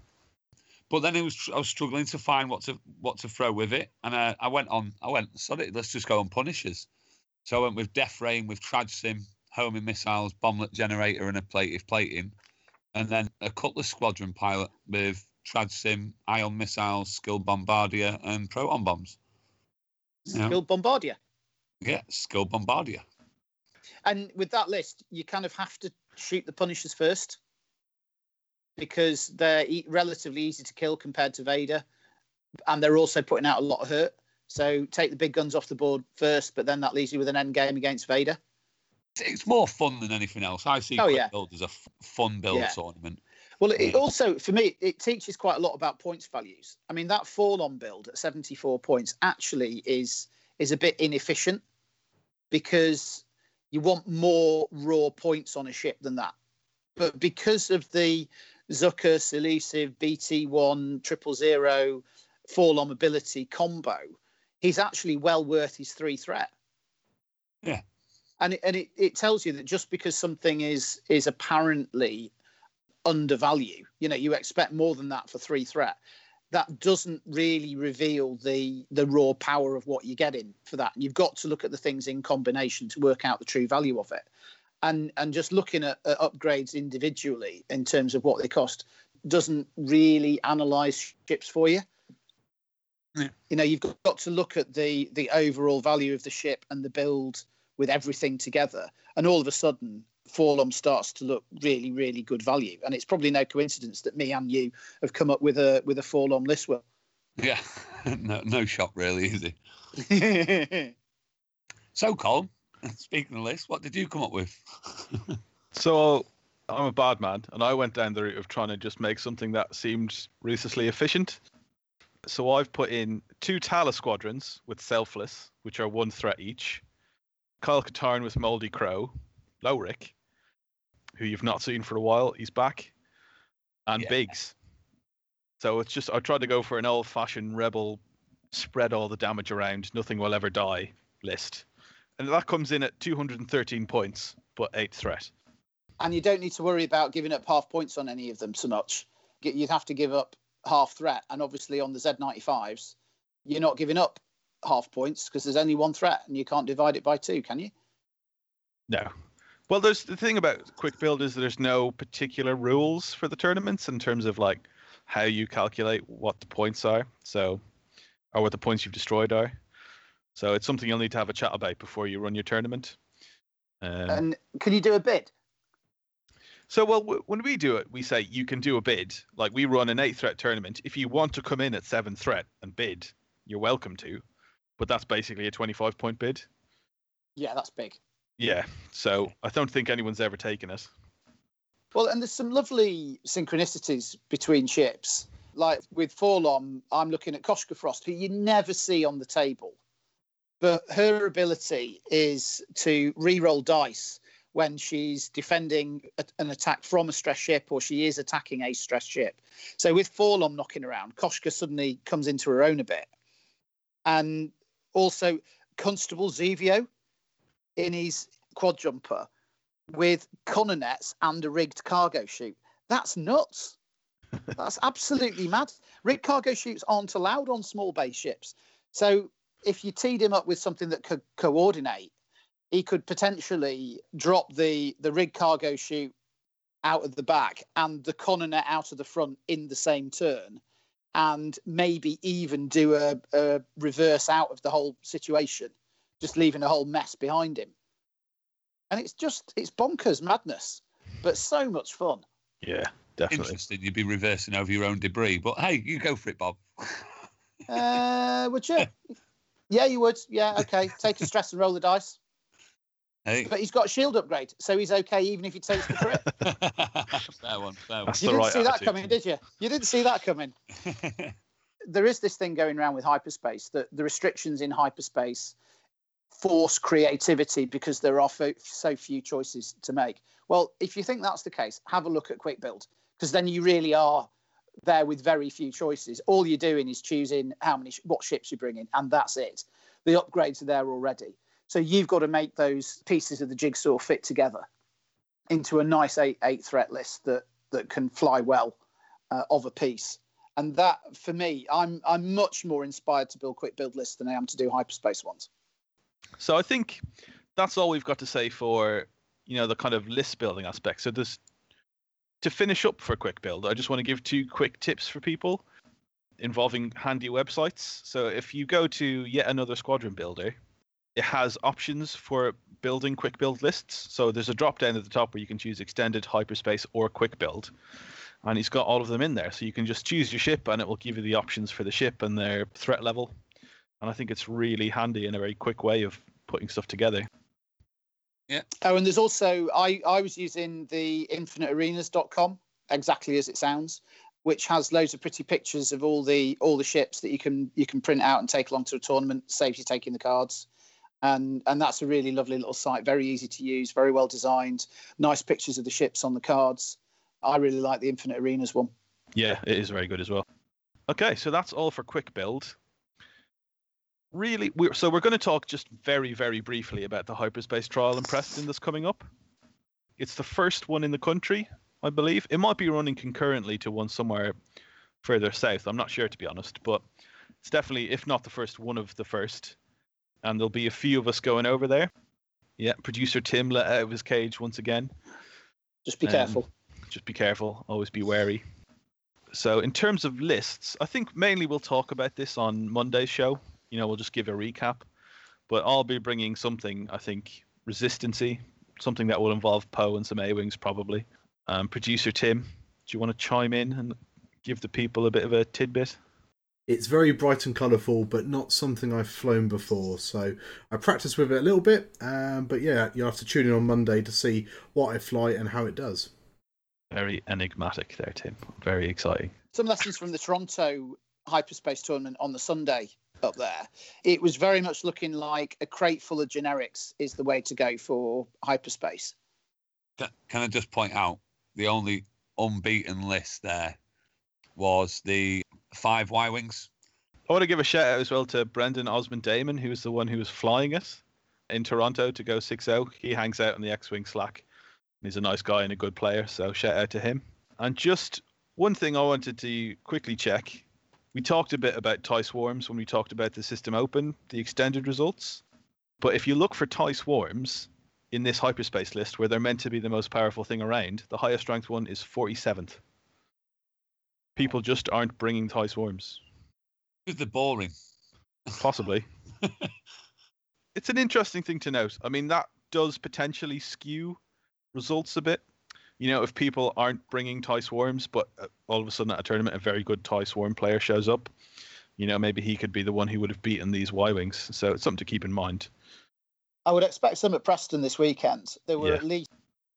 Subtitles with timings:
[0.90, 3.72] But then it was I was struggling to find what to what to throw with
[3.72, 4.94] it, and uh, I went on.
[5.02, 6.88] I went, sorry, let's just go on punishers.
[7.44, 11.42] So I went with Death Rain, with Traj Sim, homing missiles, bomblet generator, and a
[11.42, 12.34] ablative plating,
[12.94, 18.84] and then a Cutlass Squadron pilot with Traj Sim, ion missiles, skilled bombardier, and proton
[18.84, 19.18] bombs.
[20.28, 21.16] Skilled Bombardier.
[21.80, 23.02] Yeah, skilled bombardier.
[24.06, 27.40] And with that list, you kind of have to shoot the Punishers first
[28.78, 31.84] because they're e- relatively easy to kill compared to Vader,
[32.68, 34.16] and they're also putting out a lot of hurt.
[34.48, 37.30] So take the big guns off the board first, but then that leaves you with
[37.30, 38.38] an end game against Vader.
[39.20, 40.66] It's- more fun than anything else.
[40.66, 41.28] I see Oh, yeah.
[41.30, 42.68] Build as a f- fun build Yeah.
[42.68, 43.22] tournament.
[43.60, 43.98] Well, it Yeah.
[43.98, 46.78] also for me it teaches quite a lot about points values.
[46.90, 50.28] I mean, that 4-LOM build at 74 points actually is
[50.60, 51.62] is a bit inefficient
[52.50, 53.24] because
[53.72, 56.34] you want more raw points on a ship than that.
[56.96, 58.28] But because of the
[58.72, 62.04] Zuckuss, elusive, BT1, triple zero,
[62.54, 63.98] 4-LOM ability combo,
[64.60, 66.50] he's actually well worth his three threat.
[67.62, 67.82] Yeah.
[68.40, 72.32] And it, and it, it tells you that just because something is is apparently
[73.06, 73.86] undervalue.
[74.00, 75.98] You know, you expect more than that for three threat.
[76.52, 80.94] That doesn't really reveal the the raw power of what you're getting for that.
[80.96, 84.00] You've got to look at the things in combination to work out the true value
[84.00, 84.24] of it.
[84.84, 88.86] And and just looking at, at upgrades individually in terms of what they cost
[89.28, 91.82] doesn't really analyze ships for you.
[93.16, 93.28] Yeah.
[93.50, 96.84] You know, you've got, to look at the the overall value of the ship and
[96.84, 97.44] the build
[97.78, 98.90] with everything together.
[99.16, 102.78] And all of a sudden, 4-LOM starts to look really, really good value.
[102.86, 104.72] And it's probably no coincidence that me and you
[105.02, 106.68] have come up with a with a 4-LOM list.
[106.68, 106.84] Will.
[107.38, 107.60] Yeah,
[108.06, 110.96] no, no shock really, is it?
[111.94, 112.50] So, Colin,
[112.96, 114.58] speaking of lists, what did you come up with?
[115.74, 116.26] So
[116.68, 119.20] I'm a bad man, and I went down the route of trying to just make
[119.20, 121.40] something that seemed ruthlessly efficient.
[122.28, 126.84] So I've put in two Tala squadrons with Selfless, which are one threat each.
[127.62, 129.12] Kyle Katarn with Moldy Crow,
[129.64, 130.14] Lowhhrick,
[131.16, 132.92] who you've not seen for a while, he's back,
[133.88, 134.10] and Yeah.
[134.10, 134.56] Biggs.
[135.62, 138.00] So it's just I tried to go for an old-fashioned rebel,
[138.52, 140.92] spread all the damage around, nothing will ever die
[141.24, 141.66] list,
[142.26, 145.30] and that comes in at 213 points, but eight threat.
[146.00, 148.54] and you don't need to worry about giving up half points on any of them
[148.54, 149.08] so much.
[149.42, 150.36] You'd have to give up
[150.66, 152.96] half threat, and obviously on the Z95s,
[153.46, 154.20] you're not giving up
[154.66, 157.60] half points because there's only one threat, and you can't divide it by two, can
[157.60, 157.70] you?
[158.90, 159.08] No.
[159.70, 163.88] Well, there's the thing about quick build is there's no particular rules for the tournaments
[163.88, 164.60] in terms of like
[165.06, 167.06] how you calculate what the points are.
[167.24, 167.62] So,
[168.34, 169.52] or what the points you've destroyed are.
[170.34, 172.98] So it's something you'll need to have a chat about before you run your tournament.
[173.82, 175.32] Um, And can you do a bid?
[176.68, 179.14] so, well, w- when we do it, we say you can do a bid.
[179.36, 180.82] Like we run an eight threat tournament.
[180.84, 183.12] If you want to come in at seven threat and bid,
[183.46, 184.22] you're welcome to.
[184.78, 186.42] But that's basically a 25 point bid.
[187.36, 187.94] Yeah, that's big.
[188.38, 188.66] Yeah.
[188.92, 190.88] So I don't think anyone's ever taken it.
[191.94, 195.28] Well, and there's some lovely synchronicities between ships.
[195.54, 199.74] Like with 4-LOM, I'm looking at Koshka Frost, who you never see on the table.
[200.62, 204.20] But her ability is to re-roll dice
[204.54, 208.74] when she's defending a- an attack from a stress ship or she is attacking a
[208.74, 209.42] stress ship.
[209.78, 213.08] So with 4-LOM knocking around, Koshka suddenly comes into her own a bit.
[214.06, 214.52] And
[214.94, 215.40] also
[215.78, 216.88] Constable Zuvio
[217.76, 219.28] in his quad jumper
[219.90, 222.58] with Conner Nets and a rigged cargo chute.
[222.88, 223.78] That's nuts.
[224.58, 225.72] That's absolutely mad.
[226.04, 228.54] Rigged cargo chutes aren't allowed on small base ships.
[228.92, 229.32] So
[229.64, 232.12] if you teed him up with something that could coordinate,
[232.72, 236.14] he could potentially drop the the rigged cargo chute
[236.84, 240.10] out of the back and the Conner Net out of the front in the same
[240.10, 240.60] turn,
[241.14, 245.70] and maybe even do a, a reverse out of the whole situation,
[246.20, 247.70] just leaving a whole mess behind him
[248.92, 250.82] and it's just it's bonkers madness
[251.24, 252.20] but so much fun
[252.62, 252.84] Yeah,
[253.16, 253.54] definitely.
[253.54, 256.58] Interesting, you'd be reversing over your own debris, but hey, you go for it, Bob.
[257.70, 258.86] uh would you
[259.72, 260.18] yeah you would.
[260.30, 260.90] Yeah okay.
[261.00, 262.20] Take a stress and roll the dice.
[263.26, 265.94] Hey, but he's got a shield upgrade so he's okay even if he takes the
[265.94, 266.22] crit.
[267.42, 268.06] Fair one, fair one.
[268.08, 269.38] That's you didn't right see that coming did you?
[269.60, 270.54] You didn't see that coming.
[271.88, 275.56] There is this thing going around with hyperspace that the restrictions in hyperspace
[276.30, 280.22] force creativity because there are fo- so few choices to make.
[280.48, 282.86] Well, if you think that's the case, have a look at Quick Build
[283.18, 284.30] because then you really are
[284.84, 286.22] there with very few choices.
[286.28, 289.64] All you're doing is choosing how many what ships you're bringing, and that's it.
[290.06, 291.36] The upgrades are there already.
[291.68, 294.68] So you've got to make those pieces of the jigsaw fit together
[295.50, 298.76] into a nice eight eight threat list that that can fly well
[299.30, 300.20] uh, of a piece.
[300.58, 304.28] And that, for me, I'm I'm much more inspired to build quick build lists than
[304.28, 305.50] I am to do hyperspace ones.
[306.38, 307.02] So I think
[307.56, 309.08] that's all we've got to say for
[309.46, 311.02] you know the kind of list building aspect.
[311.02, 311.40] So there's
[312.42, 313.66] to finish up for a quick build.
[313.66, 315.64] I just want to give two quick tips for people
[316.40, 318.02] involving handy websites.
[318.04, 320.56] So if you go to yet another squadron builder,
[321.16, 324.08] it has options for building quick build lists.
[324.12, 327.10] So there's a drop down at the top where you can choose extended, hyperspace, or
[327.10, 327.72] quick build.
[328.44, 329.52] And he's got all of them in there.
[329.52, 331.84] So you can just choose your ship and it will give you the options for
[331.84, 333.32] the ship and their threat level.
[334.02, 337.28] And I think it's really handy in a very quick way of putting stuff together.
[338.52, 338.64] Yeah.
[338.82, 344.02] Oh, and there's also I I was using the infinitearenas.com exactly as it sounds,
[344.44, 347.72] which has loads of pretty pictures of all the all the ships that you can
[347.76, 349.50] you can print out and take along to a tournament.
[349.50, 350.68] Saves you taking the cards,
[351.22, 353.06] and and that's a really lovely little site.
[353.06, 354.86] Very easy to use, very well designed.
[355.18, 356.98] Nice pictures of the ships on the cards.
[357.42, 358.90] I really like the Infinite Arenas one.
[359.34, 360.46] Yeah, it is very good as well.
[361.08, 362.76] Okay, so that's all for quick build.
[364.34, 368.18] Really, we're, so we're going to talk just very, very briefly about the hyperspace trial
[368.18, 369.24] in Preston that's coming up.
[370.18, 371.68] It's the first one in the country,
[372.02, 372.48] I believe.
[372.50, 374.54] It might be running concurrently to one somewhere
[375.22, 375.88] further south.
[375.88, 377.02] I'm not sure to be honest, but
[377.60, 379.76] it's definitely, if not the first, one of the first.
[380.44, 382.12] And there'll be a few of us going over there.
[382.78, 385.12] Yeah, producer Tim let out of his cage once again.
[386.06, 386.70] Just be Um, careful.
[387.10, 387.86] Just be careful.
[387.88, 388.64] Always be wary.
[389.54, 393.60] So, in terms of lists, I think mainly we'll talk about this on Monday's show.
[393.92, 395.02] You know, we'll just give a recap.
[395.70, 398.60] But I'll be bringing something, I think, resistancy,
[399.00, 401.26] something that will involve Poe and some A Wings probably.
[401.68, 402.68] Um, Producer Tim, do
[403.10, 404.14] you want to chime in and
[404.64, 406.18] give the people a bit of a tidbit?
[406.88, 410.20] It's very bright and colourful, but not something I've flown before.
[410.20, 410.56] So
[410.92, 413.74] I practiced with it a little bit, um, but yeah, you'll have to tune in
[413.74, 416.30] on Monday to see what I fly and how it does.
[417.14, 418.56] Very enigmatic there, Tim.
[418.84, 419.52] Very exciting.
[419.74, 423.10] Some lessons from the Toronto hyperspace tournament on the Sunday
[423.44, 423.88] up there.
[424.24, 427.76] It was very much looking like a crate full of generics is the way to
[427.76, 429.36] go for hyperspace.
[430.18, 431.40] Can I just point out
[431.76, 432.26] the only
[432.58, 433.96] unbeaten list there
[434.76, 436.90] was the five Y wings.
[437.50, 440.04] I want to give a shout out as well to Brendan Osmond Damon, who was
[440.04, 441.22] the one who was flying us
[441.70, 443.08] in Toronto to go 6 0.
[443.20, 444.64] He hangs out on the X Wing Slack.
[445.22, 447.42] He's a nice guy and a good player, so shout out to him.
[447.80, 448.42] And just
[448.76, 450.84] one thing I wanted to quickly check.
[451.34, 454.60] We talked a bit about TIE Swarms when we talked about the System Open, the
[454.60, 455.64] extended results.
[456.20, 457.88] But if you look for TIE Swarms
[458.34, 461.38] in this hyperspace list, where they're meant to be the most powerful thing around, the
[461.38, 462.98] highest ranked one is 47th.
[464.58, 466.42] People just aren't bringing TIE Swarms.
[467.26, 467.92] Because they're boring.
[468.82, 469.24] Possibly.
[470.96, 472.18] it's an interesting thing to note.
[472.24, 474.38] I mean, that does potentially skew
[474.94, 475.62] results a bit.
[476.22, 479.40] You know, if people aren't bringing TIE Swarms, but uh, all of a sudden at
[479.40, 481.50] a tournament, a very good TIE Swarm player shows up,
[482.16, 484.70] you know, maybe he could be the one who would have beaten these Y Wings.
[484.72, 485.88] So it's something to keep in mind.
[486.86, 488.76] I would expect some at Preston this weekend.
[488.86, 489.16] There were Yeah.
[489.16, 489.50] at least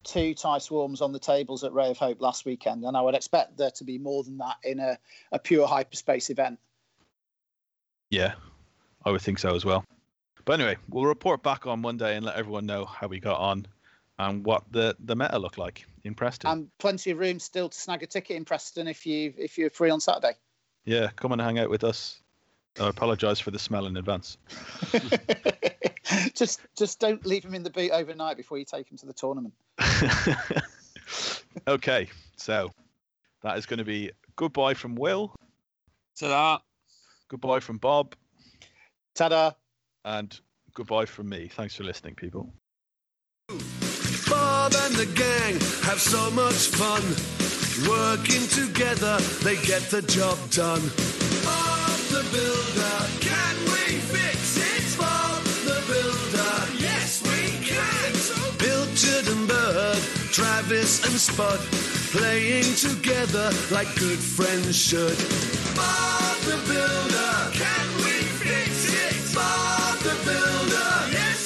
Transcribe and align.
two 0.03 0.33
tie 0.33 0.57
swarms 0.57 1.03
on 1.03 1.13
the 1.13 1.19
tables 1.19 1.63
at 1.63 1.75
Ray 1.75 1.91
of 1.91 1.99
Hope 1.99 2.23
last 2.23 2.47
weekend, 2.47 2.85
and 2.85 2.97
I 2.97 3.03
would 3.03 3.15
expect 3.15 3.59
there 3.59 3.73
to 3.73 3.85
be 3.85 3.99
more 3.99 4.25
than 4.25 4.39
that 4.39 4.57
in 4.65 4.81
a, 4.81 4.99
a 5.33 5.39
pure 5.39 5.67
hyperspace 5.67 6.31
event. 6.31 6.59
Yeah, 8.09 8.33
I 9.05 9.11
would 9.11 9.21
think 9.21 9.39
so 9.39 9.55
as 9.55 9.67
well. 9.67 9.85
But 10.47 10.55
anyway, 10.55 10.79
we'll 10.89 11.05
report 11.05 11.43
back 11.43 11.67
on 11.67 11.83
Monday 11.83 12.17
and 12.17 12.25
let 12.25 12.37
everyone 12.37 12.65
know 12.65 12.87
how 12.87 13.09
we 13.09 13.21
got 13.21 13.39
on 13.41 13.67
and 14.19 14.43
what 14.43 14.65
the, 14.73 14.97
the 15.01 15.15
meta 15.15 15.39
looked 15.39 15.59
like 15.59 15.85
in 16.05 16.15
Preston. 16.15 16.51
And 16.51 16.69
plenty 16.79 17.11
of 17.11 17.19
room 17.19 17.39
still 17.41 17.69
to 17.69 17.79
snag 17.79 18.03
a 18.03 18.07
ticket 18.07 18.37
in 18.37 18.45
Preston 18.45 18.87
if 18.89 19.07
you 19.07 19.35
if 19.37 19.59
you're 19.59 19.71
free 19.71 19.91
on 19.91 20.01
Saturday. 20.01 20.35
yeah, 20.85 21.09
come 21.17 21.33
and 21.33 21.41
hang 21.41 21.59
out 21.59 21.71
with 21.71 21.83
us. 21.85 22.21
I 22.81 22.89
apologise 22.89 23.39
for 23.41 23.51
the 23.51 23.59
smell 23.59 23.87
in 23.87 23.97
advance. 23.97 24.37
just 26.35 26.61
just 26.77 27.01
don't 27.01 27.25
leave 27.25 27.45
him 27.45 27.55
in 27.55 27.63
the 27.63 27.71
boot 27.71 27.91
overnight 27.93 28.37
before 28.37 28.59
you 28.59 28.65
take 28.65 28.91
him 28.91 28.99
to 28.99 29.07
the 29.07 29.13
tournament. 29.13 29.55
okay, 31.69 32.09
so 32.37 32.71
that 33.43 33.57
is 33.59 33.67
going 33.67 33.79
to 33.79 33.85
be 33.85 34.11
goodbye 34.37 34.75
from 34.75 34.97
Will, 34.97 35.35
So 36.15 36.29
that 36.29 36.63
goodbye 37.29 37.61
from 37.61 37.79
Bob, 37.79 38.15
Ta-da! 39.15 39.53
and 40.05 40.39
goodbye 40.75 41.07
from 41.07 41.29
me. 41.29 41.49
Thanks 41.49 41.77
for 41.77 41.85
listening, 41.85 42.17
people 42.17 42.53
and 44.85 44.95
the 44.97 45.07
gang 45.07 45.55
have 45.83 46.01
so 46.01 46.31
much 46.33 46.69
fun. 46.69 47.03
Working 47.89 48.45
together, 48.49 49.17
they 49.43 49.57
get 49.65 49.83
the 49.91 50.03
job 50.03 50.39
done. 50.51 50.83
Bob 51.45 51.99
the 52.13 52.23
Builder, 52.35 52.99
can 53.21 53.57
we 53.73 53.99
fix 54.13 54.57
it? 54.61 54.99
Bob 54.99 55.43
the 55.69 55.81
Builder, 55.89 56.55
yes 56.77 57.23
we 57.25 57.43
can. 57.65 58.15
So 58.15 58.37
Pilchard 58.63 59.27
and 59.35 59.49
Bird, 59.49 59.99
Travis 60.33 61.05
and 61.07 61.19
Spud, 61.19 61.61
playing 62.13 62.75
together 62.75 63.51
like 63.71 63.89
good 63.97 64.19
friends 64.19 64.77
should. 64.77 65.19
Bob 65.75 66.37
the 66.49 66.59
Builder, 66.69 67.35
can 67.53 67.87
we 68.05 68.17
fix 68.45 68.93
it? 68.93 69.35
Bob 69.35 69.99
the 70.01 70.17
Builder, 70.29 70.93
yes 71.11 71.44